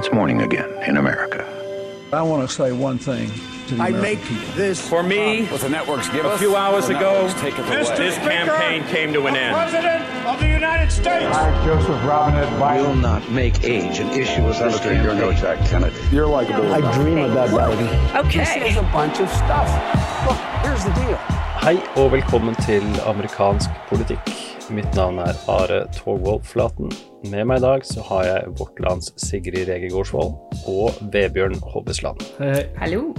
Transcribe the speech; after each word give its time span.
It's 0.00 0.10
morning 0.14 0.40
again 0.40 0.82
in 0.84 0.96
America. 0.96 1.44
I 2.10 2.22
want 2.22 2.48
to 2.48 2.54
say 2.54 2.72
one 2.72 2.96
thing 2.96 3.30
to 3.66 3.74
the 3.74 3.82
I 3.82 3.88
American 3.88 4.00
make 4.00 4.24
people. 4.24 4.54
this 4.54 4.80
For 4.88 5.02
me, 5.02 5.44
what 5.48 5.60
the 5.60 5.68
networks 5.68 6.08
give 6.08 6.24
a 6.24 6.30
us. 6.30 6.40
few 6.40 6.56
hours 6.56 6.88
ago, 6.88 7.12
networks 7.26 7.34
take 7.42 7.58
it 7.58 7.66
away. 7.66 7.98
this 7.98 8.16
campaign 8.16 8.82
came 8.84 9.12
to 9.12 9.26
an 9.26 9.36
end. 9.36 9.54
President 9.54 10.02
of 10.26 10.40
the 10.40 10.48
United 10.48 10.90
States. 10.90 11.26
I, 11.36 11.66
Joseph 11.66 12.02
Robinette 12.02 12.48
Biden, 12.58 12.86
will 12.86 12.94
not 12.94 13.30
make 13.30 13.62
age 13.62 13.98
an 13.98 14.08
issue 14.18 14.40
of 14.46 14.58
this 14.58 14.78
Senator, 14.78 15.02
you're 15.02 15.14
no. 15.14 15.34
Jack 15.34 15.68
Kennedy. 15.68 15.94
You're 16.10 16.26
likable. 16.26 16.72
I 16.72 16.80
dream 16.94 17.18
about 17.18 17.50
Biden. 17.50 18.32
This 18.32 18.56
is 18.56 18.78
a 18.78 18.82
bunch 18.84 19.20
of 19.20 19.28
stuff. 19.28 19.68
Look, 20.26 20.38
here's 20.64 20.82
the 20.82 20.94
deal. 20.94 21.39
Hei 21.60 21.74
og 22.00 22.14
velkommen 22.14 22.54
til 22.64 22.80
amerikansk 23.04 23.74
politikk. 23.90 24.30
Mitt 24.72 24.94
navn 24.96 25.18
er 25.20 25.36
Are 25.52 25.82
Togvold 25.92 26.46
Flaten. 26.48 26.88
Med 27.28 27.44
meg 27.50 27.60
i 27.60 27.64
dag 27.66 27.84
så 27.84 28.00
har 28.06 28.22
jeg 28.24 28.54
vårt 28.56 28.80
lands 28.80 29.10
Sigrid 29.20 29.68
Rege 29.68 29.90
Gårdsvold 29.92 30.32
og 30.72 30.96
Vebjørn 31.12 31.58
Hobbesland. 31.74 32.24
Hallo. 32.80 33.12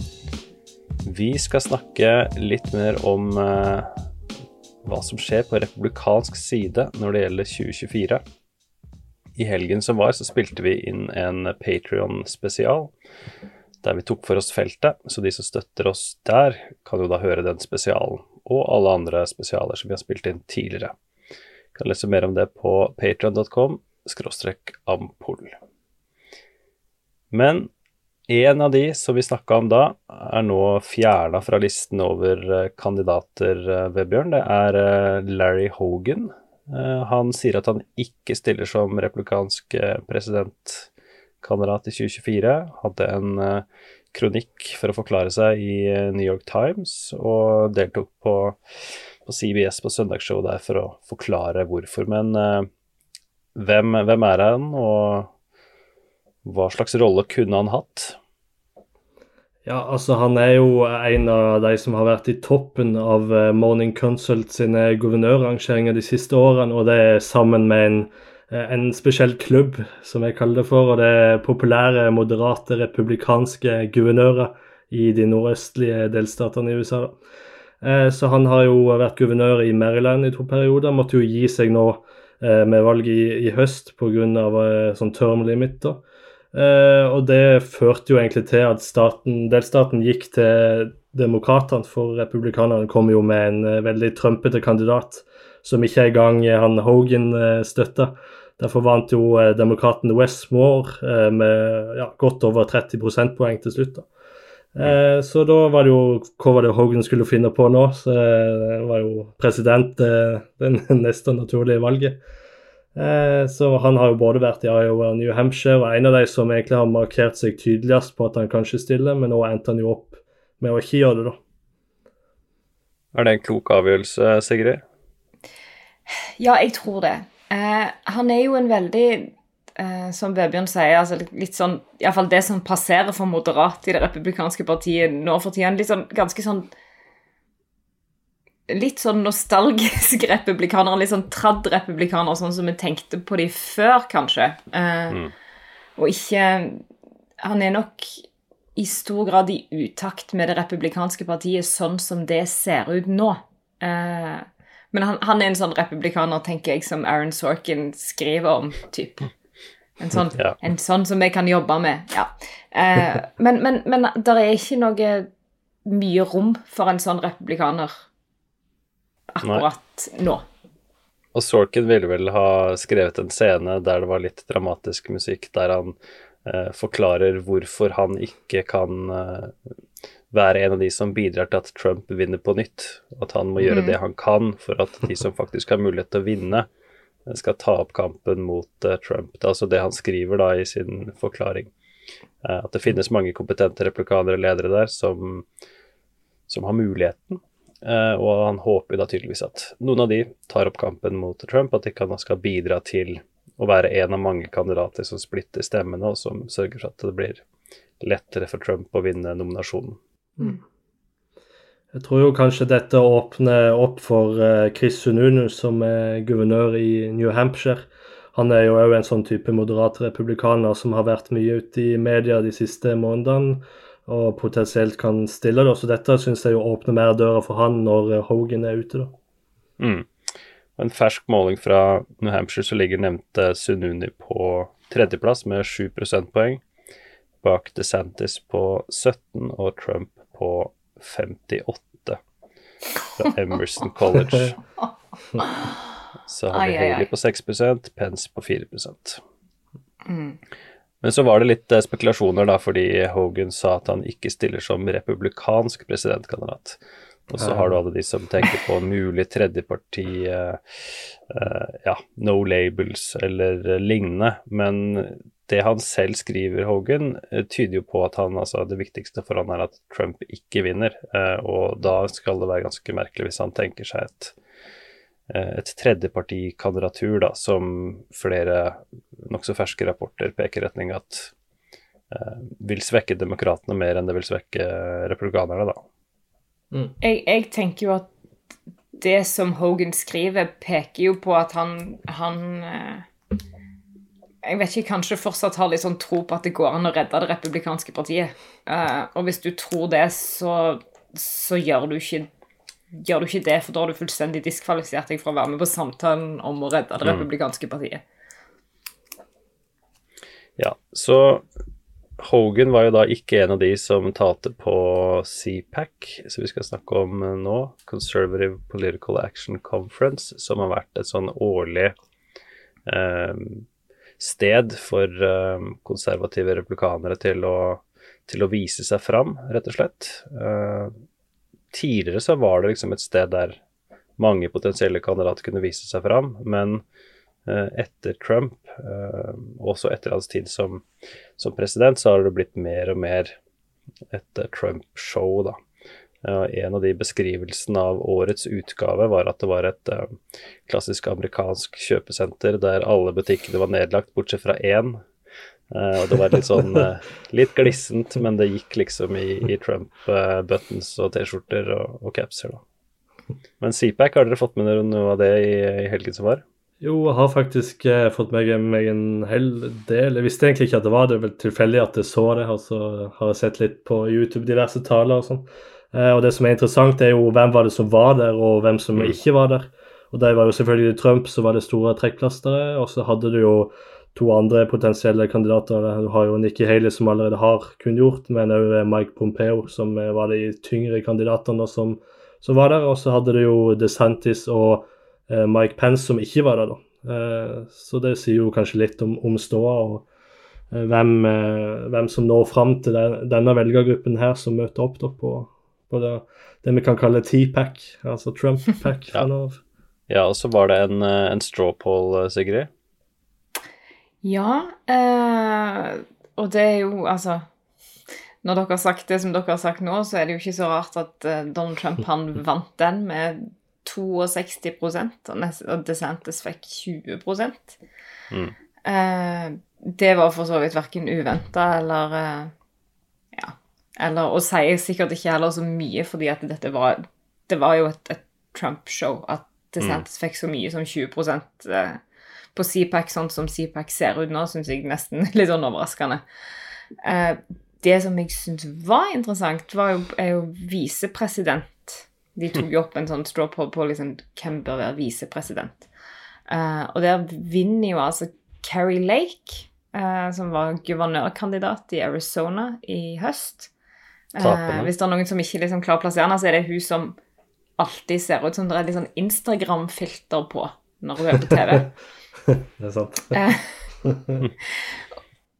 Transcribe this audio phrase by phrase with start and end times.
[1.05, 4.02] Vi skal snakke litt mer om eh,
[4.90, 8.21] hva som skjer på republikansk side når det gjelder 2024.
[9.38, 12.88] I helgen som var, så spilte vi inn en Patrion-spesial
[13.85, 17.21] der vi tok for oss feltet, så de som støtter oss der, kan jo da
[17.21, 20.94] høre den spesialen, og alle andre spesialer som vi har spilt inn tidligere.
[21.30, 25.49] Du kan lese mer om det på patreon.com skråstrek ampol.
[27.30, 27.70] Men
[28.27, 32.70] en av de som vi snakka om da, er nå fjerna fra listen over eh,
[32.80, 34.32] kandidater, eh, Vebjørn.
[34.35, 36.30] Det er eh, Larry Hogan.
[37.10, 42.54] Han sier at han ikke stiller som republikansk eh, presidentkandidat i 2024.
[42.84, 43.41] Hadde en
[44.17, 48.35] kronikk for å forklare seg i eh, New York Times, og deltok på,
[49.26, 52.09] på CBS på søndagsshow der for å forklare hvorfor.
[52.12, 52.63] Men eh,
[53.59, 58.15] hvem, hvem er han, og hva slags rolle kunne han hatt?
[59.68, 63.51] Ja, altså Han er jo en av de som har vært i toppen av eh,
[63.53, 68.00] Morning Consult sine guvernørrangeringer de siste årene, og det er sammen med en,
[68.52, 70.94] en spesiell klubb, som jeg kaller det for.
[70.94, 74.52] og Det er populære, moderate, republikanske guvernører
[74.91, 77.06] i de nordøstlige delstatene i USA.
[77.81, 80.91] Eh, Så han har jo vært guvernør i Maryland i to perioder.
[80.91, 81.88] Måtte jo gi seg nå
[82.44, 84.94] eh, med valget i, i høst pga.
[84.96, 85.80] sånn term limit.
[85.81, 85.96] da.
[86.52, 92.90] Eh, og det førte jo egentlig til at staten, delstaten gikk til demokratene, for republikanerne
[92.91, 95.24] kom jo med en eh, veldig trumpete kandidat
[95.64, 97.31] som ikke engang eh, han Hogan
[97.64, 98.12] støtta.
[98.62, 103.96] Derfor vant jo eh, demokraten Westmore eh, med ja, godt over 30 prosentpoeng til slutt.
[103.98, 104.06] da.
[104.72, 106.04] Eh, så da var det jo
[106.40, 107.88] hva var det Hogan skulle finne på nå?
[107.98, 112.22] Så eh, var jo president eh, det neste naturlige valget.
[112.96, 116.20] Eh, Så han har jo både vært i Iowa og New Hampshire, og en av
[116.20, 119.72] de som egentlig har markert seg tydeligst på at han kanskje stiller, men nå endte
[119.74, 120.20] han jo opp
[120.62, 121.38] med å ikke gjøre det, da.
[123.18, 124.84] Er det en klok avgjørelse, Sigrid?
[126.40, 127.16] Ja, jeg tror det.
[127.51, 132.39] Eh, han er jo en veldig eh, Som Vebjørn sier, altså litt sånn Iallfall det
[132.47, 135.73] som passerer for moderat i det republikanske partiet nå for tida.
[135.75, 136.63] Litt sånn ganske sånn
[138.72, 144.06] Litt sånn nostalgisk republikaner, litt sånn tradd republikaner, sånn som vi tenkte på de før,
[144.12, 144.53] kanskje.
[144.72, 145.23] Eh,
[146.00, 146.45] Og ikke
[147.44, 148.06] Han er nok
[148.79, 153.33] i stor grad i utakt med det republikanske partiet sånn som det ser ut nå.
[153.83, 154.39] Eh,
[154.91, 159.22] men han, han er en sånn republikaner, tenker jeg, som Aaron Sorkin skriver om, typ.
[160.02, 160.56] En sånn, Ja.
[160.66, 162.12] en sånn som jeg kan jobbe med.
[162.16, 162.28] Ja.
[162.72, 165.12] Eh, men men, men det er ikke noe
[165.85, 167.91] mye rom for en sånn republikaner
[169.35, 170.40] akkurat nå.
[171.31, 175.72] Og Sorkin ville vel ha skrevet en scene der det var litt dramatisk musikk, der
[175.72, 175.94] han
[176.50, 179.75] eh, forklarer hvorfor han ikke kan eh,
[180.31, 182.88] være en av de som bidrar til at Trump vinner på nytt.
[183.24, 186.24] At han må gjøre det han kan for at de som faktisk har mulighet til
[186.24, 186.64] å vinne,
[187.36, 189.36] skal ta opp kampen mot uh, Trump.
[189.38, 191.69] Det er altså det han skriver da i sin forklaring.
[192.47, 195.44] Uh, at det finnes mange kompetente replikanere og ledere der som,
[196.50, 197.42] som har muligheten.
[197.86, 201.74] Uh, og han håper da tydeligvis at noen av de tar opp kampen mot Trump,
[201.74, 203.19] at de kan, skal bidra til
[203.62, 207.18] å være en av mange kandidater som splitter stemmene, og som sørger for at det
[207.18, 207.44] blir
[208.02, 209.98] lettere for Trump å vinne nominasjonen.
[211.92, 217.09] Jeg tror jo kanskje dette åpner opp for eh, Chris Sununu, som er guvernør i
[217.12, 217.84] New Hampshire.
[218.40, 221.97] Han er jo òg en sånn type moderat republikaner som har vært mye ute i
[222.00, 223.57] media de siste månedene,
[224.12, 225.74] og potensielt kan stille det.
[225.78, 229.04] Så dette syns jeg jo åpner mer døra for han når eh, Hogan er ute,
[229.04, 229.12] da.
[229.83, 230.01] Mm.
[230.81, 234.48] En fersk måling fra New Hampshire så ligger nevnte Sununi på
[234.95, 236.62] tredjeplass med 7 prosentpoeng,
[237.44, 240.52] bak DeSantis på 17 og Trump på
[241.16, 242.18] 58
[243.18, 244.56] fra Emerson College.
[246.28, 246.78] Så har vi.
[246.78, 247.42] Haley på 6
[247.96, 248.66] Pence på 4
[250.10, 250.38] Mm.
[251.02, 254.64] Men så var det litt eh, spekulasjoner, da, fordi Hogan sa at han ikke stiller
[254.66, 256.80] som republikansk presidentkandidat.
[257.32, 260.58] Og så har du alle de som tenker på en mulig tredjeparti, uh,
[261.38, 261.94] uh, ja,
[262.26, 264.34] no labels eller lignende.
[264.52, 264.82] Men
[265.51, 269.42] det han selv skriver, Hogan, eh, tyder jo på at han, altså, det viktigste for
[269.42, 270.95] han er at Trump ikke vinner.
[271.13, 274.31] Eh, og da skal det være ganske merkelig hvis han tenker seg et,
[275.36, 277.68] eh, et tredjepartikandidatur da, som
[278.15, 278.62] flere
[279.31, 281.21] nokså ferske rapporter peker i retning at
[282.15, 282.39] eh,
[282.71, 284.71] vil svekke demokratene mer enn det vil svekke
[285.12, 285.77] republikanerne, da.
[287.04, 288.12] Jeg, jeg tenker jo at
[289.01, 293.07] det som Hogan skriver, peker jo på at han, han eh,
[294.42, 296.94] Jeg vet ikke, kanskje fortsatt har litt sånn tro på at det går an å
[296.96, 298.38] redde det republikanske partiet.
[298.66, 300.80] Uh, og hvis du tror det, så,
[301.14, 302.24] så gjør, du ikke,
[303.06, 305.62] gjør du ikke det, for da har du fullstendig diskvalifisert deg fra å være med
[305.62, 308.10] på samtalen om å redde det republikanske partiet.
[310.60, 311.20] Ja, så
[312.32, 314.74] Hogan var jo da ikke en av de som talte på
[315.26, 317.58] CPAC, som vi skal snakke om nå,
[317.90, 321.92] Conservative Political Action Conference, som har vært et sånn årlig
[322.94, 323.34] eh,
[324.21, 327.57] sted for eh, konservative replikanere til å,
[328.29, 330.09] til å vise seg fram, rett og slett.
[330.29, 330.91] Eh,
[331.73, 333.56] tidligere så var det liksom et sted der
[334.21, 336.81] mange potensielle kandidater kunne vise seg fram, men
[337.50, 338.57] eh, etter Trump,
[339.59, 340.83] også etter hans tid som,
[341.35, 343.33] som president, så har det blitt mer og mer
[344.13, 345.57] et Trump-show, da.
[346.23, 350.09] En av de beskrivelsene av årets utgave var at det var et eh,
[350.69, 355.00] klassisk amerikansk kjøpesenter der alle butikkene var nedlagt, bortsett fra én.
[355.73, 357.09] Eh, og det var litt sånn eh,
[357.39, 362.62] litt glissent, men det gikk liksom i, i Trump-buttons og T-skjorter og, og capser, da.
[363.63, 365.51] Men CPAC, har dere fått med dere noe av det i,
[365.85, 366.45] i helgen som var?
[366.81, 367.83] Jo, jeg har faktisk
[368.13, 369.51] fått meg, meg en hel
[369.88, 370.18] del.
[370.18, 372.23] Jeg visste egentlig ikke at det var det, det var vel tilfeldig at jeg så
[372.39, 372.47] det.
[372.50, 372.79] Og så
[373.19, 375.44] har jeg sett litt på YouTube diverse taler og sånn.
[375.94, 378.64] Eh, og det som er interessant, er jo hvem var det som var der, og
[378.66, 379.70] hvem som ikke var der.
[380.12, 383.40] Og det var jo selvfølgelig Trump, som var det store trekkplasteret, Og så hadde du
[383.40, 383.72] jo
[384.16, 386.02] to andre potensielle kandidater.
[386.02, 390.12] Du har jo Nikki Haley, som allerede har kunngjort, men òg Mike Pompeo, som eh,
[390.12, 391.98] var de tyngre kandidatene som,
[392.42, 392.84] som var der.
[392.84, 394.86] Og så hadde du jo DeSantis og
[395.30, 396.80] eh, Mike Pence, som ikke var der, da.
[397.02, 399.96] Eh, så det sier jo kanskje litt om, om ståa og
[400.72, 405.00] eh, hvem, eh, hvem som når fram til den, denne velgergruppen her som møter opp
[405.02, 405.34] da på,
[405.92, 406.16] på det,
[406.66, 409.12] det vi kan kalle T-pack, altså Trump-pack.
[409.16, 409.28] Ja.
[410.12, 412.68] Ja, og så var det en, eh, en straw poll, eh, Sigrid.
[414.28, 416.02] Ja, eh,
[416.38, 417.40] og det er jo altså
[418.44, 420.58] Når dere har sagt det som dere har sagt nå, så er det jo ikke
[420.58, 423.44] så rart at eh, Donald Trump han vant den med
[423.86, 427.20] 62 og nest- og DeSantis fikk 20
[428.86, 429.52] eh,
[430.02, 432.50] Det var for så vidt verken uventa eller eh.
[434.00, 437.04] Eller Og sier sikkert ikke heller så mye, fordi at dette var
[437.50, 441.32] Det var jo et, et Trump-show at DeSantis fikk så mye som 20
[441.72, 441.94] eh,
[442.58, 446.22] på CPAC, sånn som CPAC ser ut nå, syns jeg nesten litt sånn overraskende.
[447.08, 447.40] Eh,
[447.86, 450.44] det som jeg syns var interessant, var jo, er jo
[450.74, 451.96] visepresident.
[452.36, 455.88] De tok jo opp en sånn straw poll på liksom, hvem bør være visepresident.
[456.52, 458.32] Eh, og der vinner jo altså
[458.68, 463.72] Carrie Lake, som var guvernørkandidat i Arizona i høst.
[464.36, 466.68] Eh, hvis det er noen som ikke liksom klarer å plassere henne, så er det
[466.69, 467.07] hun som
[467.81, 470.68] alltid ser ut som det er litt sånn Instagram-filter på
[471.07, 471.78] når hun er på TV.
[472.81, 473.24] Det er sant.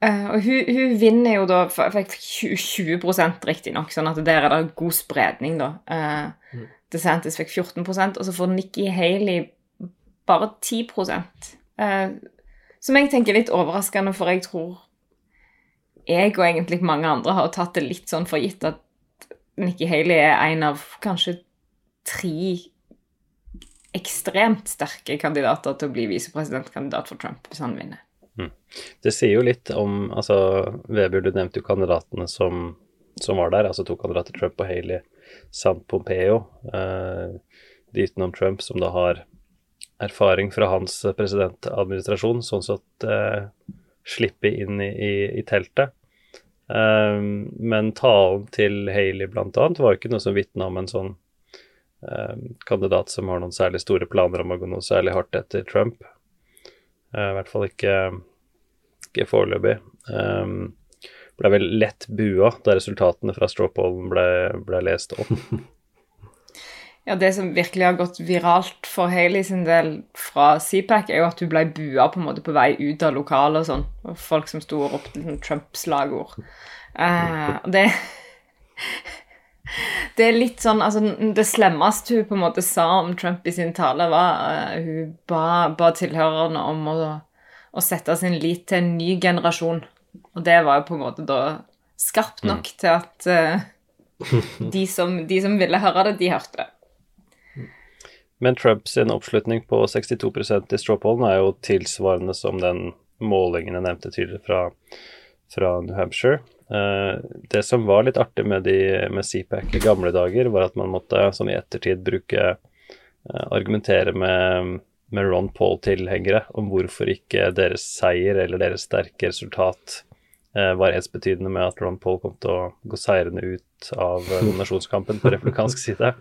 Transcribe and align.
Eh, 0.01 0.23
og 0.33 0.41
hun, 0.41 0.63
hun 0.65 0.94
vinner 0.97 1.35
jo 1.35 1.44
da 1.45 1.59
Fikk 1.69 2.15
20, 2.18 2.56
20 3.06 3.44
riktignok, 3.45 3.92
sånn 3.94 4.09
at 4.09 4.18
der 4.25 4.47
er 4.47 4.54
det 4.56 4.71
god 4.80 4.95
spredning, 4.97 5.59
da. 5.61 5.68
Eh, 5.85 6.63
DeSantis 6.90 7.37
fikk 7.37 7.51
14 7.54 7.85
og 7.85 8.23
så 8.25 8.33
får 8.33 8.49
Nikki 8.49 8.87
Haley 8.90 9.45
bare 10.25 10.49
10 10.57 10.90
eh, 11.78 12.09
Som 12.81 12.97
jeg 12.97 13.11
tenker 13.13 13.35
er 13.35 13.44
litt 13.44 13.54
overraskende, 13.54 14.16
for 14.18 14.33
jeg 14.33 14.42
tror 14.47 14.80
jeg 16.09 16.33
og 16.37 16.45
egentlig 16.45 16.81
mange 16.85 17.09
andre 17.09 17.35
har 17.37 17.51
tatt 17.53 17.75
det 17.77 17.85
litt 17.85 18.11
sånn 18.11 18.27
for 18.29 18.41
gitt 18.41 18.63
at 18.67 18.79
Nikki 19.61 19.87
Haley 19.89 20.17
er 20.23 20.37
en 20.51 20.63
av 20.71 20.83
kanskje 21.03 21.39
tre 22.07 22.57
ekstremt 23.95 24.71
sterke 24.71 25.17
kandidater 25.19 25.75
til 25.75 25.91
å 25.91 25.93
bli 25.93 26.07
visepresidentkandidat 26.13 27.11
for 27.11 27.19
Trump 27.21 27.49
hvis 27.51 27.61
han 27.63 27.75
vinner. 27.77 27.99
Det 29.03 29.11
sier 29.13 29.35
jo 29.35 29.43
litt 29.45 29.69
om 29.75 30.11
altså 30.15 30.37
Weber, 30.87 31.21
du 31.21 31.33
nevnte 31.35 31.59
jo 31.59 31.67
kandidatene 31.67 32.27
som, 32.31 32.75
som 33.21 33.41
var 33.41 33.51
der, 33.53 33.67
altså 33.69 33.83
to 33.85 33.97
kandidater, 33.99 34.35
Trump 34.37 34.61
og 34.61 34.69
Haley, 34.69 35.01
samt 35.53 35.83
Pompeo. 35.91 36.45
Eh, 36.71 37.35
de 37.91 38.07
utenom 38.07 38.31
Trump, 38.31 38.63
som 38.63 38.79
da 38.79 38.91
har 38.95 39.25
erfaring 40.01 40.49
fra 40.55 40.69
hans 40.71 40.95
presidentadministrasjon, 41.17 42.39
sånn 42.45 42.63
at 42.77 43.07
eh, 43.07 43.49
slippe 44.07 44.49
inn 44.49 44.81
i, 44.81 44.89
i, 44.89 45.39
i 45.39 45.43
teltet. 45.47 45.93
Um, 46.71 47.51
men 47.59 47.91
talen 47.97 48.45
til 48.55 48.87
Haley 48.89 49.27
annet 49.35 49.79
var 49.81 49.93
jo 49.93 49.99
ikke 49.99 50.11
noe 50.13 50.23
som 50.23 50.35
vitna 50.37 50.69
om 50.71 50.77
en 50.79 50.87
sånn 50.87 51.09
um, 52.07 52.45
kandidat 52.69 53.11
som 53.11 53.27
har 53.27 53.41
noen 53.41 53.55
særlig 53.55 53.81
store 53.83 54.07
planer 54.07 54.43
om 54.43 54.53
å 54.55 54.59
gå 54.61 54.69
noe 54.71 54.85
særlig 54.85 55.15
hardt 55.17 55.35
etter 55.35 55.65
Trump. 55.67 55.99
Uh, 57.11 57.31
I 57.31 57.35
hvert 57.39 57.51
fall 57.51 57.67
ikke, 57.67 57.97
ikke 59.09 59.27
foreløpig. 59.33 59.79
Um, 60.07 60.71
ble 61.41 61.51
vel 61.57 61.67
lett 61.81 62.07
bua 62.07 62.53
da 62.63 62.77
resultatene 62.77 63.35
fra 63.35 63.49
strawpollen 63.49 64.09
ble, 64.11 64.25
ble 64.67 64.83
lest 64.87 65.17
opp. 65.19 65.31
Ja, 67.05 67.15
Det 67.15 67.33
som 67.33 67.53
virkelig 67.53 67.85
har 67.85 67.93
gått 67.97 68.19
viralt 68.19 68.85
for 68.85 69.09
Haley 69.09 69.43
sin 69.43 69.63
del 69.65 70.03
fra 70.13 70.59
CPAC, 70.59 71.09
er 71.09 71.23
jo 71.23 71.29
at 71.31 71.39
hun 71.41 71.49
ble 71.49 71.63
bua 71.73 72.05
på 72.13 72.19
en 72.19 72.27
måte 72.27 72.43
på 72.45 72.53
vei 72.53 72.75
ut 72.77 73.01
av 73.03 73.15
lokalet 73.15 73.63
og 73.63 73.69
sånn. 73.71 73.85
Og 74.05 74.19
folk 74.21 74.51
som 74.51 74.61
sto 74.61 74.83
og 74.85 74.93
ropte 74.93 75.23
sånn 75.23 75.41
Trump-slagord. 75.41 76.37
Uh, 76.93 77.57
det 77.65 77.87
Det 80.17 80.25
er 80.25 80.35
litt 80.35 80.59
sånn 80.59 80.81
altså 80.83 80.99
Det 81.31 81.45
slemmeste 81.47 82.17
hun 82.17 82.25
på 82.27 82.35
en 82.35 82.41
måte 82.41 82.63
sa 82.65 82.87
om 82.99 83.13
Trump 83.15 83.45
i 83.47 83.53
sin 83.55 83.71
tale, 83.73 84.09
var 84.11 84.75
uh, 84.75 84.77
hun 84.83 85.15
ba, 85.29 85.71
ba 85.77 85.91
tilhørerne 85.97 86.67
om 86.69 86.87
å, 86.91 86.95
å 87.71 87.83
sette 87.83 88.17
sin 88.19 88.37
lit 88.43 88.67
til 88.69 88.81
en 88.81 88.93
ny 88.99 89.15
generasjon. 89.21 89.81
Og 90.35 90.45
det 90.45 90.59
var 90.67 90.81
jo 90.81 90.87
på 90.89 90.97
en 90.97 91.05
måte 91.05 91.25
da 91.25 91.41
skarpt 92.01 92.45
nok 92.45 92.67
mm. 92.67 92.77
til 92.81 92.91
at 92.93 93.27
uh, 93.31 93.65
de, 94.75 94.85
som, 94.89 95.17
de, 95.27 95.41
som, 95.41 95.57
ville 95.57 95.81
høre 95.81 96.11
det, 96.11 96.19
de 96.21 96.31
hørte 96.33 96.61
det. 96.61 96.69
Men 98.42 98.57
Trumps 98.57 98.98
oppslutning 98.98 99.62
på 99.69 99.83
62% 99.86 100.74
i 100.74 100.80
strawpollen 100.81 101.28
er 101.30 101.40
jo 101.40 101.56
tilsvarende 101.62 102.33
som 102.38 102.62
den 102.62 102.92
målingen 103.21 103.78
jeg 103.78 103.86
nevnte 103.86 104.12
tidligere 104.14 104.45
fra, 104.48 104.62
fra 105.54 105.74
New 105.86 105.95
Hampshire. 105.95 106.42
Eh, 106.74 107.21
det 107.54 107.62
som 107.68 107.86
var 107.86 108.07
litt 108.07 108.18
artig 108.18 108.48
med, 108.50 108.66
de, 108.66 108.78
med 109.14 109.28
CPAC 109.28 109.76
i 109.78 109.83
gamle 109.83 110.14
dager, 110.16 110.50
var 110.50 110.69
at 110.69 110.80
man 110.80 110.90
måtte 110.94 111.28
sånn 111.38 111.54
i 111.54 111.57
ettertid 111.60 112.02
bruke 112.07 112.48
eh, 112.56 113.45
Argumentere 113.52 114.16
med 114.18 114.81
med 115.12 115.28
Ron 115.28 115.50
Paul-tilhengere 115.52 116.45
om 116.56 116.69
hvorfor 116.71 117.10
ikke 117.12 117.50
deres 117.56 117.83
seier 117.98 118.40
eller 118.45 118.62
deres 118.62 118.86
sterke 118.88 119.31
resultat 119.31 120.02
var 120.53 120.91
ensbetydende 120.91 121.49
med 121.49 121.63
at 121.63 121.81
Ron 121.81 121.99
Paul 122.01 122.19
kom 122.19 122.33
til 122.43 122.51
å 122.51 122.71
gå 122.83 122.97
seirende 122.99 123.43
ut 123.53 123.91
av 123.95 124.25
eh, 124.27 124.43
nominasjonskampen 124.43 125.21
på 125.21 125.31
republikansk 125.31 125.79
side. 125.79 126.13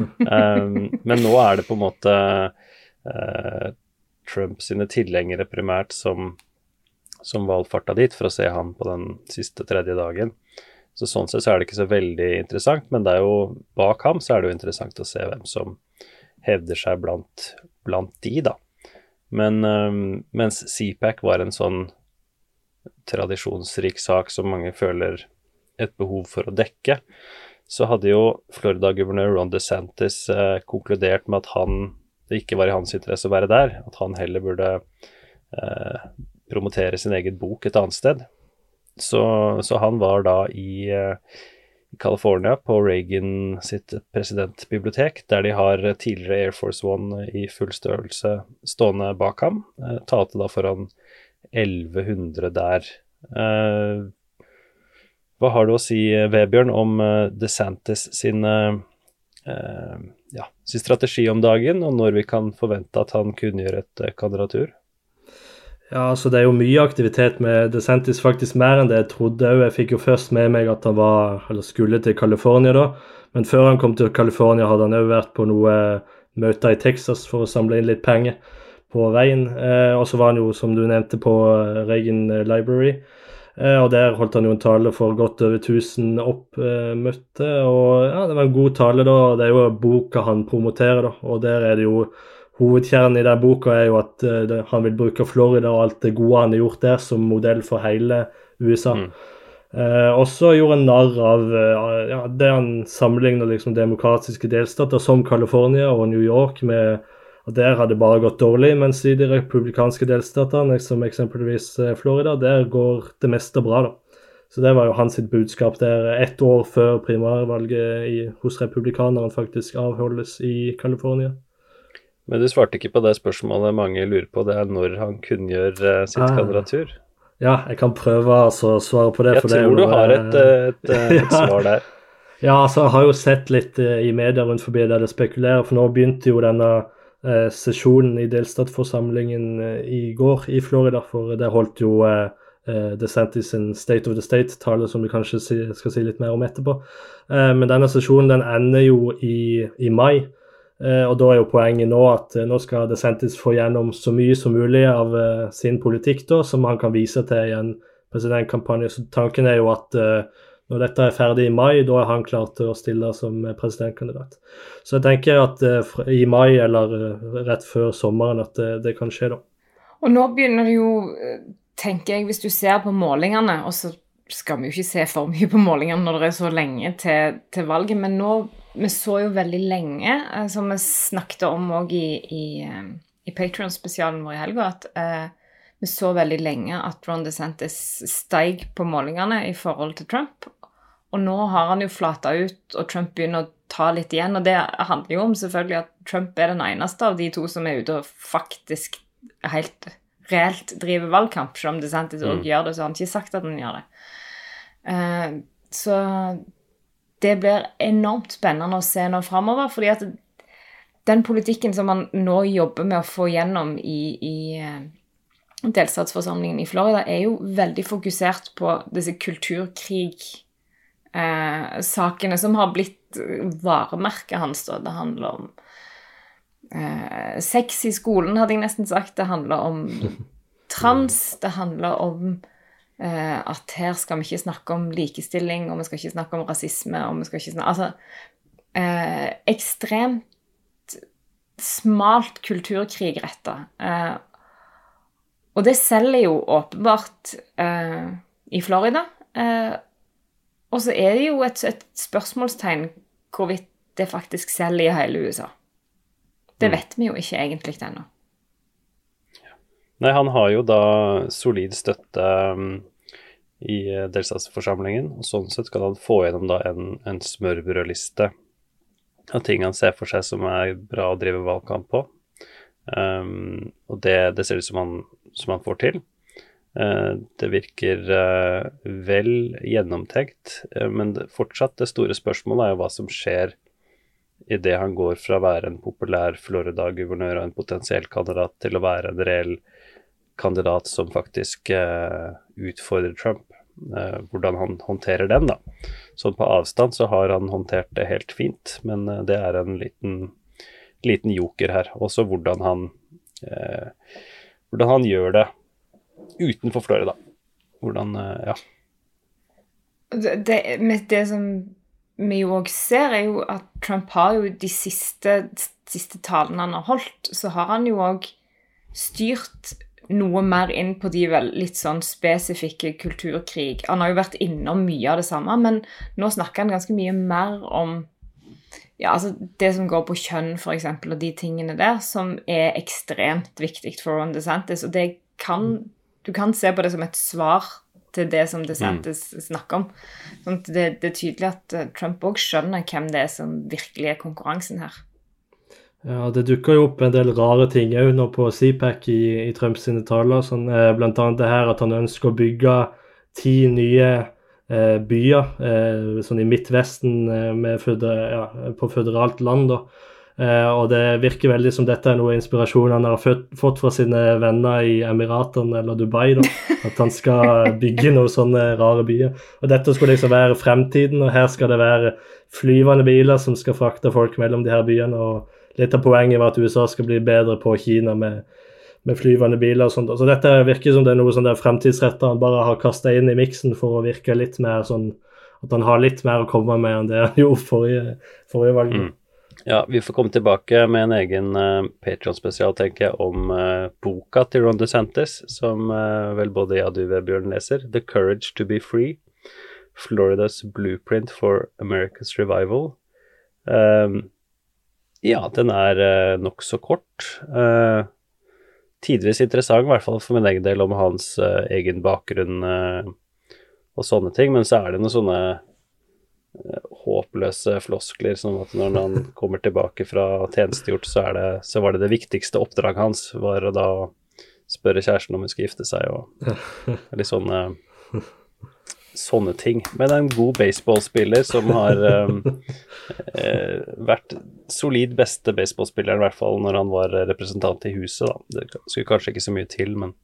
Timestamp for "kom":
73.78-73.96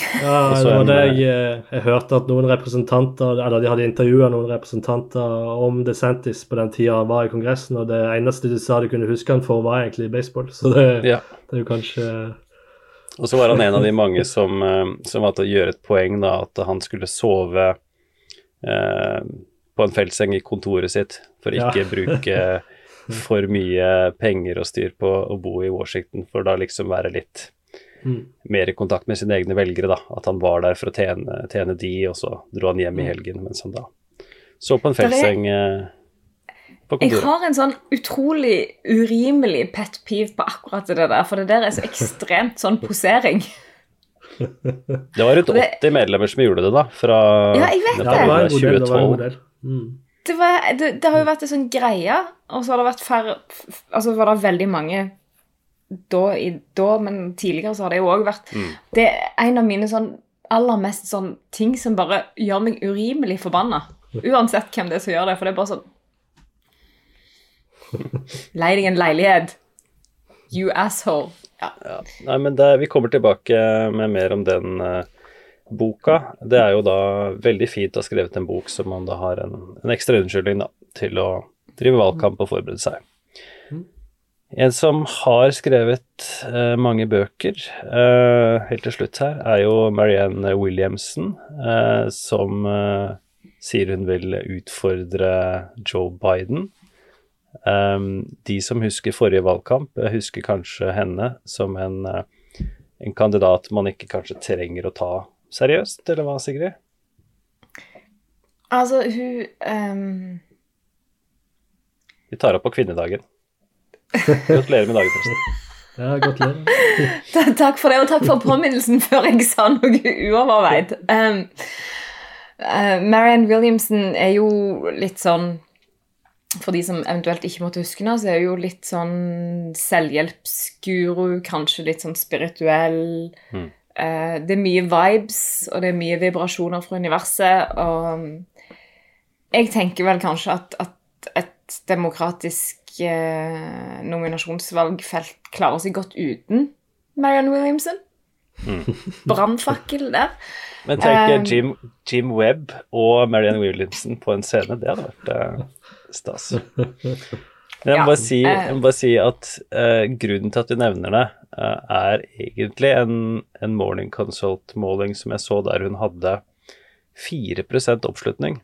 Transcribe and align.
ja, 0.00 0.36
det 0.56 0.64
var 0.64 0.86
det 0.88 0.98
jeg, 1.00 1.18
eh, 1.28 1.58
jeg, 1.68 1.82
hørte 1.84 2.16
at 2.16 2.28
noen 2.30 2.46
representanter 2.48 3.42
Eller 3.44 3.60
de 3.60 3.68
hadde 3.68 3.84
intervjua 3.84 4.30
noen 4.32 4.48
representanter 4.48 5.50
om 5.52 5.82
DeSantis 5.84 6.40
på 6.48 6.56
den 6.56 6.70
tida 6.72 6.96
han 7.02 7.10
var 7.10 7.28
i 7.28 7.32
Kongressen, 7.32 7.76
og 7.82 7.90
det 7.90 8.00
eneste 8.14 8.48
de 8.48 8.60
sa 8.62 8.80
de 8.80 8.88
kunne 8.88 9.10
huske 9.10 9.34
han 9.34 9.44
for, 9.44 9.60
var 9.66 9.82
egentlig 9.82 10.08
baseball. 10.14 10.48
Så 10.54 10.72
det, 10.72 10.86
ja. 11.10 11.20
det 11.50 11.58
er 11.58 11.64
jo 11.64 11.68
kanskje 11.68 12.08
Og 13.18 13.28
så 13.28 13.36
var 13.36 13.52
han 13.52 13.60
en 13.60 13.78
av 13.80 13.84
de 13.84 13.92
mange 14.02 14.24
som, 14.28 14.64
eh, 14.64 14.96
som 15.08 15.26
valgte 15.26 15.44
å 15.44 15.50
gjøre 15.52 15.76
et 15.76 15.82
poeng, 15.84 16.22
da, 16.24 16.38
at 16.46 16.64
han 16.66 16.80
skulle 16.84 17.10
sove 17.10 17.74
Eh, 18.62 19.22
på 19.76 19.82
en 19.82 19.94
feltseng 19.94 20.34
i 20.36 20.44
kontoret 20.44 20.92
sitt 20.92 21.16
for 21.42 21.54
ikke 21.56 21.82
ja. 21.82 21.88
bruke 21.88 22.42
for 23.24 23.48
mye 23.50 24.12
penger 24.20 24.60
og 24.62 24.68
styr 24.68 24.92
på 24.98 25.10
å 25.10 25.38
bo 25.42 25.62
i 25.66 25.72
Washington, 25.72 26.28
for 26.30 26.46
da 26.46 26.54
liksom 26.60 26.92
være 26.92 27.10
litt 27.16 27.48
mm. 28.04 28.20
mer 28.54 28.70
i 28.70 28.76
kontakt 28.76 29.08
med 29.10 29.18
sine 29.20 29.38
egne 29.38 29.56
velgere, 29.58 29.90
da. 29.94 29.98
At 30.16 30.28
han 30.30 30.38
var 30.42 30.62
der 30.66 30.78
for 30.78 30.92
å 30.92 30.94
tjene, 30.96 31.44
tjene 31.52 31.78
de, 31.78 31.96
og 32.10 32.18
så 32.18 32.36
dro 32.54 32.72
han 32.72 32.82
hjem 32.82 33.00
i 33.00 33.06
mm. 33.06 33.10
helgen 33.14 33.42
mens 33.46 33.64
han 33.66 33.74
da 33.74 33.88
så 34.62 34.78
på 34.78 34.92
en 34.92 34.94
feltseng 34.94 35.46
eh, 35.50 35.80
på 36.86 36.98
kontoret. 37.00 37.16
Jeg 37.16 37.24
har 37.24 37.46
en 37.48 37.56
sånn 37.56 37.72
utrolig 37.94 38.56
urimelig 38.86 39.64
pet 39.74 39.98
peeve 40.06 40.36
på 40.38 40.46
akkurat 40.46 40.86
det 40.86 41.00
der, 41.00 41.16
for 41.26 41.42
det 41.42 41.48
der 41.50 41.66
er 41.66 41.74
så 41.74 41.82
ekstremt 41.88 42.62
sånn 42.62 42.78
posering. 42.82 43.42
Det 44.32 45.20
var 45.20 45.36
rundt 45.36 45.50
80 45.52 45.92
medlemmer 45.92 46.30
som 46.30 46.40
gjorde 46.40 46.62
det, 46.64 46.70
da. 46.72 46.86
Fra 46.96 47.16
ja, 47.52 47.66
jeg 47.68 47.82
vet 47.84 47.98
det. 48.06 48.22
Var 48.30 48.46
2012. 48.48 49.34
Mm. 49.60 49.82
Det, 50.24 50.36
var, 50.38 50.56
det, 50.78 50.88
det, 51.02 51.10
har 51.12 51.20
jo 51.20 51.26
vært 51.28 51.44
en 51.44 51.50
sånn 51.50 51.66
greie, 51.70 52.16
og 52.48 52.64
så 52.64 52.72
har 52.72 52.80
det 52.80 52.86
vært 52.86 53.04
færre 53.04 53.34
Altså 53.92 54.14
var 54.16 54.30
det 54.30 54.38
veldig 54.46 54.68
mange 54.72 55.02
da, 56.12 56.24
i, 56.38 56.50
da 56.78 56.90
men 57.02 57.32
tidligere 57.38 57.74
så 57.76 57.86
har 57.86 57.94
det 57.94 58.02
jo 58.02 58.10
òg 58.12 58.26
vært 58.26 58.52
mm. 58.54 58.68
Det 58.96 59.06
er 59.08 59.32
en 59.46 59.60
av 59.60 59.66
mine 59.68 59.88
sånn 59.90 60.12
aller 60.52 60.80
mest 60.80 61.08
sånn 61.08 61.34
ting 61.54 61.74
som 61.80 61.96
bare 61.96 62.26
gjør 62.36 62.60
meg 62.66 62.82
urimelig 62.84 63.38
forbanna. 63.46 63.86
Uansett 64.20 64.74
hvem 64.74 64.90
det 64.90 64.98
er 64.98 65.04
som 65.04 65.14
gjør 65.14 65.30
det, 65.30 65.36
for 65.38 65.48
det 65.48 65.52
er 65.54 65.58
bare 65.60 65.72
sånn 65.72 65.86
Lei 68.60 68.72
deg 68.76 68.88
en 68.88 69.00
leilighet. 69.00 69.56
You 70.52 70.72
asshole. 70.76 71.30
Ja. 71.60 71.70
ja. 71.84 71.98
Nei, 72.28 72.38
men 72.44 72.56
det, 72.58 72.68
vi 72.82 72.88
kommer 72.92 73.12
tilbake 73.12 73.56
med 73.94 74.12
mer 74.12 74.34
om 74.34 74.44
den 74.44 74.80
uh, 74.80 75.04
boka. 75.72 76.34
Det 76.40 76.60
er 76.60 76.74
jo 76.76 76.82
da 76.84 76.98
veldig 77.44 77.68
fint 77.70 77.96
å 77.96 78.02
ha 78.02 78.06
skrevet 78.06 78.36
en 78.36 78.48
bok 78.48 78.68
som 78.72 78.90
man 78.92 79.08
da 79.08 79.16
har 79.20 79.40
en, 79.44 79.56
en 79.80 79.94
ekstra 79.94 80.20
unnskyldning 80.20 80.64
da, 80.64 80.68
til 80.98 81.20
å 81.20 81.28
drive 81.80 82.00
valgkamp 82.00 82.40
og 82.42 82.50
forberede 82.50 82.82
seg. 82.82 83.00
En 84.52 84.72
som 84.72 85.04
har 85.08 85.50
skrevet 85.56 86.26
uh, 86.44 86.76
mange 86.76 87.06
bøker, 87.08 87.56
uh, 87.88 88.60
helt 88.68 88.84
til 88.84 88.92
slutt 88.98 89.20
her, 89.24 89.38
er 89.48 89.62
jo 89.64 89.88
Marianne 89.94 90.52
Williamson, 90.60 91.32
som 92.12 92.66
sier 93.62 93.92
hun 93.94 94.04
vil 94.08 94.36
utfordre 94.58 95.32
Joe 95.86 96.10
Biden. 96.20 96.68
Um, 97.66 98.24
de 98.48 98.60
som 98.64 98.80
husker 98.82 99.14
forrige 99.14 99.44
valgkamp, 99.44 99.90
husker 100.12 100.44
kanskje 100.44 100.92
henne 100.96 101.34
som 101.48 101.76
en, 101.76 102.00
uh, 102.08 102.22
en 103.00 103.14
kandidat 103.14 103.68
man 103.70 103.90
ikke 103.90 104.08
kanskje 104.10 104.40
trenger 104.42 104.88
å 104.88 104.94
ta 104.96 105.10
seriøst, 105.52 106.04
eller 106.08 106.26
hva, 106.26 106.38
Sigrid? 106.42 106.78
Altså, 108.72 109.02
hun 109.04 109.44
um... 109.68 110.40
Vi 112.32 112.40
tar 112.40 112.56
opp 112.56 112.64
på 112.64 112.72
kvinnedagen. 112.78 113.20
Gratulerer 114.12 114.86
med 114.86 114.96
dagen, 114.96 115.10
forresten. 115.16 115.58
Ja, 115.96 116.18
gratulerer. 116.18 116.64
Takk 117.62 117.80
for 117.80 117.92
det, 117.92 117.98
og 118.00 118.08
takk 118.08 118.24
for 118.24 118.40
påminnelsen 118.40 119.02
før 119.04 119.26
jeg 119.28 119.44
sa 119.44 119.68
noe 119.74 119.98
uoverveid. 120.00 120.94
Um, 121.12 121.42
uh, 122.62 122.96
Marianne 123.04 123.48
Williamson 123.50 124.14
er 124.16 124.32
jo 124.38 124.48
litt 124.96 125.20
sånn 125.20 125.54
For 126.60 126.72
de 126.76 126.82
som 126.84 126.98
eventuelt 127.00 127.44
ikke 127.48 127.64
måtte 127.64 127.80
huske 127.80 128.04
henne, 128.04 128.18
så 128.20 128.28
er 128.28 128.40
hun 128.42 128.50
jo 128.50 128.56
litt 128.60 128.84
sånn 128.84 129.14
selvhjelpsguru, 129.78 131.38
kanskje 131.46 131.86
litt 131.86 132.04
sånn 132.04 132.16
spirituell. 132.18 133.30
Mm. 133.56 133.70
Uh, 133.96 134.36
det 134.44 134.56
er 134.56 134.60
mye 134.60 134.82
vibes, 134.88 135.42
og 135.72 135.80
det 135.84 135.92
er 135.92 135.96
mye 135.96 136.20
vibrasjoner 136.20 136.84
fra 136.84 137.00
universet, 137.00 137.72
og 137.80 138.10
um, 138.12 138.26
jeg 139.52 139.72
tenker 139.72 140.08
vel 140.08 140.20
kanskje 140.20 140.56
at, 140.56 140.76
at 140.80 141.32
et 141.36 141.80
demokratisk 141.88 142.81
eh, 143.00 144.00
nominasjonsvalgfelt 144.04 145.52
klarer 145.54 145.82
seg 145.82 145.94
godt 145.96 146.16
uten 146.18 146.70
Marianne 147.16 147.52
Williamson. 147.52 147.98
Brannfakkel 149.28 150.10
der. 150.12 150.34
Men 150.86 151.00
tenk 151.00 151.32
Um, 151.32 151.44
Jim, 151.46 151.74
Jim 152.08 152.32
Webb 152.34 152.72
og 152.92 153.30
Marianne 153.30 153.62
Williamson 153.62 154.18
på 154.20 154.34
en 154.34 154.42
scene. 154.42 154.76
Det 154.80 154.90
hadde 154.90 155.08
vært 155.08 155.30
eh, 155.32 155.92
stas. 156.14 156.50
Men 157.82 157.94
jeg 157.94 157.98
må 157.98 158.02
Ja, 158.02 158.06
bare 158.06 158.18
si, 158.20 158.40
jeg 158.42 158.74
må 158.76 158.82
bare 158.84 158.98
si 158.98 159.12
at 159.18 159.52
eh, 159.74 160.04
grunnen 160.22 160.52
til 160.54 160.62
at 160.62 160.70
du 160.70 160.76
nevner 160.78 161.14
det, 161.14 161.24
eh, 161.58 161.94
er 161.98 162.26
egentlig 162.46 162.92
en, 162.98 163.16
en 163.62 163.78
Morning 163.78 164.10
Consult-måling 164.14 165.16
som 165.18 165.34
jeg 165.34 165.42
så 165.42 165.62
der 165.66 165.86
hun 165.86 165.98
hadde 166.02 166.40
4% 167.18 168.06
oppslutning. 168.08 168.60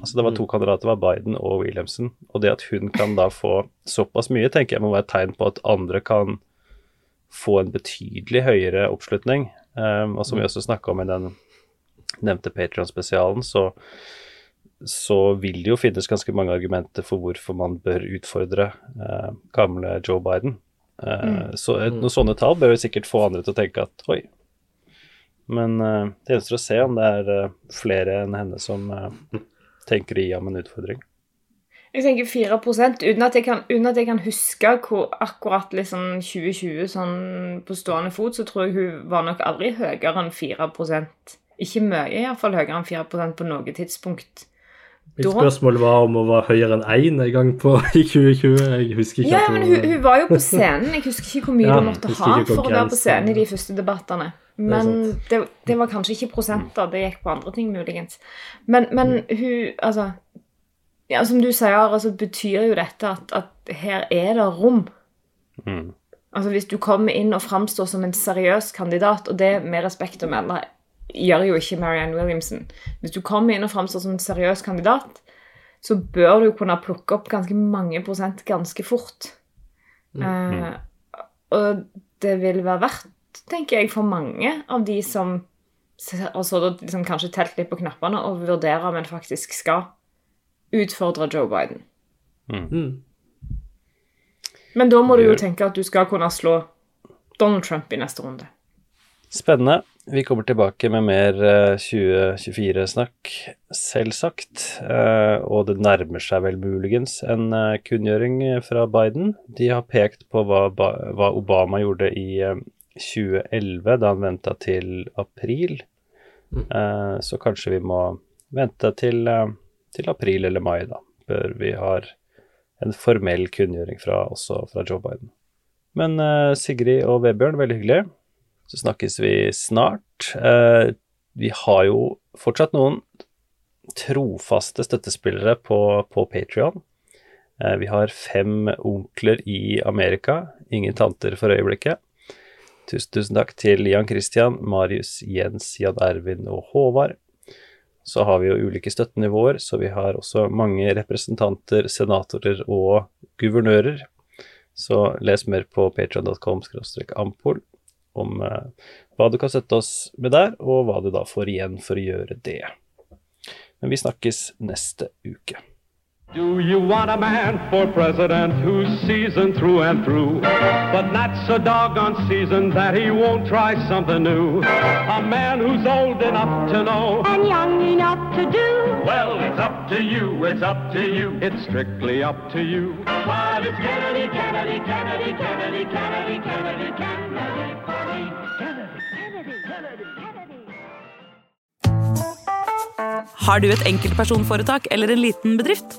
Altså 0.00 0.16
det 0.16 0.24
var 0.24 0.36
to 0.36 0.46
kandidater, 0.48 0.84
det 0.86 0.90
var 0.92 1.02
Biden 1.02 1.36
og 1.36 1.64
Williamson. 1.64 2.12
Og 2.30 2.42
det 2.44 2.52
at 2.52 2.64
hun 2.70 2.92
kan 2.94 3.16
da 3.18 3.28
få 3.32 3.66
såpass 3.88 4.30
mye, 4.32 4.48
tenker 4.52 4.76
jeg 4.76 4.84
må 4.84 4.92
være 4.94 5.06
et 5.06 5.12
tegn 5.12 5.34
på 5.36 5.50
at 5.50 5.60
andre 5.68 6.00
kan 6.04 6.38
få 7.30 7.60
en 7.60 7.74
betydelig 7.74 8.44
høyere 8.46 8.88
oppslutning. 8.90 9.50
Um, 9.78 10.16
og 10.18 10.26
som 10.26 10.38
vi 10.40 10.46
også 10.46 10.64
snakka 10.64 10.92
om 10.92 11.02
i 11.04 11.08
den 11.10 11.28
nevnte 12.26 12.50
Patrion-spesialen, 12.50 13.44
så, 13.46 13.68
så 14.82 15.20
vil 15.38 15.60
det 15.62 15.74
jo 15.74 15.78
finnes 15.78 16.10
ganske 16.10 16.34
mange 16.34 16.56
argumenter 16.56 17.06
for 17.06 17.22
hvorfor 17.22 17.56
man 17.56 17.78
bør 17.84 18.02
utfordre 18.18 18.72
uh, 18.98 19.30
gamle 19.56 20.00
Joe 20.00 20.20
Biden. 20.24 20.58
Eh, 21.02 21.54
Så 21.56 21.78
et, 21.80 21.94
noen 21.96 22.12
sånne 22.12 22.36
tall 22.36 22.58
bør 22.60 22.74
jo 22.74 22.82
sikkert 22.82 23.08
få 23.08 23.24
andre 23.28 23.44
til 23.44 23.54
å 23.54 23.60
tenke 23.60 23.86
at 23.86 24.04
oi. 24.12 24.20
Men 25.50 25.80
uh, 25.82 26.10
det 26.26 26.36
gjenstår 26.36 26.58
å 26.58 26.62
se 26.62 26.76
om 26.84 26.98
det 26.98 27.06
er 27.20 27.30
eh, 27.34 27.54
flere 27.74 28.20
enn 28.24 28.36
henne 28.38 28.60
som 28.62 28.84
eh, 28.94 29.40
tenker 29.90 30.18
å 30.18 30.24
om 30.24 30.38
ham 30.38 30.48
en 30.52 30.60
utfordring. 30.62 31.00
Jeg 31.90 32.04
tenker 32.06 32.26
4 32.30 32.58
uten 33.02 33.22
at 33.26 33.34
jeg 33.34 33.44
kan, 33.48 33.64
uten 33.66 33.86
at 33.90 33.96
jeg 33.98 34.06
kan 34.06 34.20
huske 34.22 34.76
hvor 34.86 35.08
akkurat 35.20 35.72
liksom 35.74 36.20
2020 36.22 36.86
sånn 36.92 37.16
på 37.66 37.74
stående 37.74 38.12
fot, 38.14 38.36
så 38.38 38.44
tror 38.46 38.68
jeg 38.68 38.76
hun 38.76 39.08
var 39.10 39.24
nok 39.26 39.42
aldri 39.42 39.72
høyere 39.74 40.14
enn 40.22 40.30
4% 40.30 41.34
Ikke 41.60 41.82
mye, 41.82 42.06
iallfall 42.22 42.54
høyere 42.54 42.78
enn 42.78 42.86
4% 42.88 43.34
på 43.36 43.44
noe 43.44 43.74
tidspunkt. 43.76 44.46
Mitt 45.18 45.26
Da- 45.26 45.32
spørsmål 45.34 45.78
var 45.82 46.04
om 46.06 46.14
hun 46.14 46.28
var 46.28 46.46
høyere 46.46 46.78
enn 46.78 46.86
én 46.86 47.20
en 47.20 47.32
gang 47.34 47.50
på, 47.58 47.74
i 47.98 48.04
2020. 48.06 48.86
Jeg 48.86 48.96
husker 48.96 49.22
ikke 49.24 49.32
Ja, 49.34 49.42
at 49.44 49.52
men 49.52 49.66
hun, 49.66 49.90
hun 49.90 50.02
var 50.06 50.20
jo 50.22 50.28
på 50.30 50.38
scenen. 50.40 50.94
Jeg 50.94 51.02
husker 51.04 51.26
ikke 51.40 51.50
hvor 51.50 51.58
mye 51.58 51.66
Ja, 51.66 51.80
hun 51.80 51.90
måtte 51.90 52.08
ha 52.14 52.30
for 52.46 52.62
å 52.62 52.70
være 52.70 52.86
på 52.94 53.00
scenen 53.02 53.28
i 53.34 53.34
de 53.34 53.46
første 53.50 53.76
debattene. 53.76 54.30
Men 54.60 54.90
det, 55.30 55.40
det 55.66 55.76
var 55.78 55.88
kanskje 55.88 56.12
ikke 56.16 56.34
prosenter, 56.34 56.90
det 56.92 57.00
gikk 57.04 57.22
på 57.24 57.32
andre 57.32 57.52
ting 57.54 57.70
muligens. 57.72 58.18
Men, 58.66 58.90
men 58.92 59.22
hun 59.30 59.70
Altså 59.78 60.10
ja, 61.10 61.24
Som 61.24 61.40
du 61.42 61.50
sier, 61.52 61.74
altså, 61.74 62.12
betyr 62.14 62.68
jo 62.68 62.74
dette 62.78 63.08
at, 63.08 63.32
at 63.34 63.72
her 63.74 64.04
er 64.10 64.36
det 64.38 64.46
rom. 64.60 64.84
Mm. 65.66 65.92
Altså 66.32 66.50
Hvis 66.50 66.68
du 66.70 66.76
kommer 66.78 67.12
inn 67.12 67.34
og 67.34 67.42
framstår 67.42 67.88
som 67.90 68.04
en 68.06 68.14
seriøs 68.14 68.70
kandidat, 68.72 69.28
og 69.28 69.38
det 69.38 69.64
med 69.64 69.82
respekt 69.84 70.22
å 70.22 70.30
melde 70.30 70.60
gjør 71.10 71.48
jo 71.48 71.56
ikke 71.58 71.80
Marianne 71.80 72.14
Williamson 72.14 72.68
Hvis 73.00 73.16
du 73.16 73.18
kommer 73.26 73.56
inn 73.56 73.66
og 73.66 73.72
framstår 73.72 74.04
som 74.04 74.14
en 74.14 74.22
seriøs 74.22 74.62
kandidat, 74.62 75.18
så 75.82 75.96
bør 75.96 76.44
du 76.44 76.52
kunne 76.54 76.78
plukke 76.84 77.16
opp 77.16 77.28
ganske 77.32 77.56
mange 77.56 78.02
prosent 78.04 78.44
ganske 78.46 78.84
fort. 78.84 79.32
Eh, 80.14 80.74
og 81.56 81.84
det 82.22 82.36
vil 82.42 82.60
være 82.66 82.82
verdt, 82.84 83.08
tenker 83.50 83.80
jeg, 83.80 83.90
for 83.92 84.06
mange 84.06 84.60
av 84.68 84.84
de 84.88 84.98
som 85.02 85.40
har 86.10 86.42
så 86.42 86.60
liksom 86.70 87.04
kanskje 87.04 87.32
telt 87.34 87.58
litt 87.58 87.68
på 87.70 87.78
knappene 87.82 88.20
og 88.24 88.40
vurderer 88.46 88.86
om 88.88 88.96
en 88.96 89.08
faktisk 89.08 89.52
skal 89.52 89.90
utfordre 90.72 91.28
Joe 91.32 91.48
Biden. 91.50 91.82
Mm. 92.50 93.02
Men 94.74 94.90
da 94.90 95.02
må 95.02 95.18
du 95.18 95.26
jo 95.26 95.36
tenke 95.38 95.66
at 95.66 95.76
du 95.76 95.82
skal 95.86 96.08
kunne 96.08 96.30
slå 96.32 96.62
Donald 97.40 97.66
Trump 97.66 97.92
i 97.92 98.00
neste 98.00 98.24
runde. 98.24 98.48
Spennende. 99.30 99.82
Vi 100.10 100.24
kommer 100.26 100.42
tilbake 100.42 100.88
med 100.90 101.04
mer 101.06 101.36
eh, 101.44 101.76
2024-snakk, 101.78 103.30
selvsagt. 103.76 104.64
Eh, 104.82 105.44
og 105.44 105.68
det 105.68 105.76
nærmer 105.78 106.22
seg 106.24 106.42
vel 106.46 106.58
muligens 106.58 107.20
en 107.22 107.52
eh, 107.54 107.78
kunngjøring 107.84 108.40
fra 108.66 108.88
Biden. 108.90 109.36
De 109.46 109.68
har 109.70 109.86
pekt 109.86 110.24
på 110.32 110.42
hva, 110.48 110.64
Obama 111.28 111.82
gjorde 111.82 112.10
i 112.16 112.40
eh, 112.42 112.58
2011, 112.98 113.96
da 114.02 114.12
han 114.12 114.24
venta 114.24 114.54
til 114.58 115.08
april. 115.20 115.80
Eh, 116.56 117.16
så 117.22 117.38
kanskje 117.40 117.76
vi 117.76 117.82
må 117.84 118.00
vente 118.54 118.90
til, 118.98 119.28
eh, 119.28 119.52
til 119.94 120.10
april 120.10 120.48
eller 120.48 120.64
mai, 120.64 120.84
da, 120.90 120.98
før 121.28 121.54
vi 121.60 121.74
har 121.78 122.08
en 122.82 122.96
formell 122.96 123.46
kunngjøring 123.52 124.00
fra, 124.00 124.24
også 124.32 124.64
fra 124.72 124.84
Joe 124.88 125.02
Biden. 125.04 125.30
Men 125.98 126.18
eh, 126.22 126.54
Sigrid 126.58 127.04
og 127.04 127.22
Vebjørn, 127.26 127.58
veldig 127.60 127.80
hyggelig. 127.80 128.02
Så 128.70 128.82
snakkes 128.84 129.18
vi 129.22 129.34
snart. 129.54 130.30
Eh, 130.38 130.94
vi 131.38 131.50
har 131.54 131.84
jo 131.88 132.20
fortsatt 132.38 132.74
noen 132.74 133.00
trofaste 133.98 134.84
støttespillere 134.86 135.56
på, 135.66 135.80
på 136.10 136.26
Patrion. 136.30 136.82
Eh, 137.60 137.76
vi 137.82 137.90
har 137.90 138.14
fem 138.14 138.70
onkler 138.78 139.42
i 139.48 139.80
Amerika, 139.86 140.54
ingen 140.70 140.94
tanter 140.94 141.36
for 141.40 141.52
øyeblikket. 141.54 142.00
Tusen, 142.90 143.10
tusen 143.14 143.36
takk 143.38 143.52
til 143.54 143.86
Jan 143.86 144.08
Christian, 144.08 144.56
Marius, 144.66 145.20
Jens, 145.22 145.76
Jan 145.78 145.98
Ervin 146.02 146.48
og 146.50 146.72
Håvard. 146.72 147.14
Så 148.02 148.24
har 148.26 148.40
vi 148.42 148.48
jo 148.48 148.56
ulike 148.66 148.90
støttenivåer, 148.90 149.60
så 149.62 149.78
vi 149.78 149.92
har 149.94 150.18
også 150.18 150.48
mange 150.50 150.88
representanter, 150.98 151.86
senatorer 151.86 152.64
og 152.66 153.06
guvernører. 153.38 154.02
Så 154.74 155.14
les 155.22 155.46
mer 155.46 155.68
på 155.70 155.86
patreon.com 155.94 156.64
ampol 157.20 157.62
om 158.18 158.42
eh, 158.42 158.86
hva 159.14 159.30
du 159.30 159.38
kan 159.38 159.52
støtte 159.52 159.78
oss 159.78 159.92
med 160.18 160.34
der, 160.34 160.56
og 160.58 160.88
hva 160.88 160.98
du 161.04 161.12
da 161.14 161.22
får 161.28 161.52
igjen 161.52 161.78
for 161.84 162.00
å 162.00 162.06
gjøre 162.08 162.40
det. 162.42 162.64
Men 163.80 163.94
vi 163.94 164.00
snakkes 164.00 164.48
neste 164.58 165.12
uke. 165.22 165.60
Do 166.32 166.60
you 166.60 166.78
want 166.78 167.10
a 167.10 167.16
man 167.16 167.58
for 167.70 167.90
president 167.92 168.52
who's 168.62 168.86
seasoned 169.00 169.56
through 169.56 169.82
and 169.82 170.04
through, 170.04 170.40
but 170.40 171.10
not 171.10 171.34
so 171.48 171.58
doggone 171.58 172.14
seasoned 172.28 172.72
that 172.74 172.94
he 172.94 173.10
won't 173.10 173.48
try 173.48 173.74
something 173.88 174.22
new? 174.22 174.62
A 174.62 175.20
man 175.20 175.58
who's 175.58 175.84
old 175.84 176.22
enough 176.22 176.70
to 176.70 176.84
know 176.84 177.24
and 177.26 177.48
young 177.48 177.82
enough 177.82 178.36
to 178.36 178.44
do. 178.46 179.02
Well, 179.04 179.40
it's 179.40 179.58
up 179.58 179.88
to 179.88 180.00
you, 180.00 180.44
it's 180.44 180.62
up 180.62 180.92
to 180.92 181.02
you. 181.02 181.36
It's 181.42 181.64
strictly 181.64 182.22
up 182.22 182.52
to 182.52 182.62
you. 182.62 182.94
But 183.04 183.66
it's 183.66 183.76
Kennedy, 183.78 184.28
Kennedy, 184.28 184.78
Kennedy, 184.86 185.32
Kennedy, 185.34 185.84
Kennedy, 185.90 186.38
Kennedy, 186.46 186.92
Kennedy 186.94 187.74
for 187.82 188.02
me. 188.06 188.30
Kennedy, 188.60 189.00
Kennedy, 189.18 189.54
Kennedy, 189.66 190.04
Kennedy. 190.14 190.54
Har 193.34 193.58
du 193.58 193.66
et 193.72 193.82
enkeltpersonforetak 193.86 194.86
eller 194.90 195.10
en 195.10 195.20
liten 195.20 195.56
bedrift? 195.58 195.98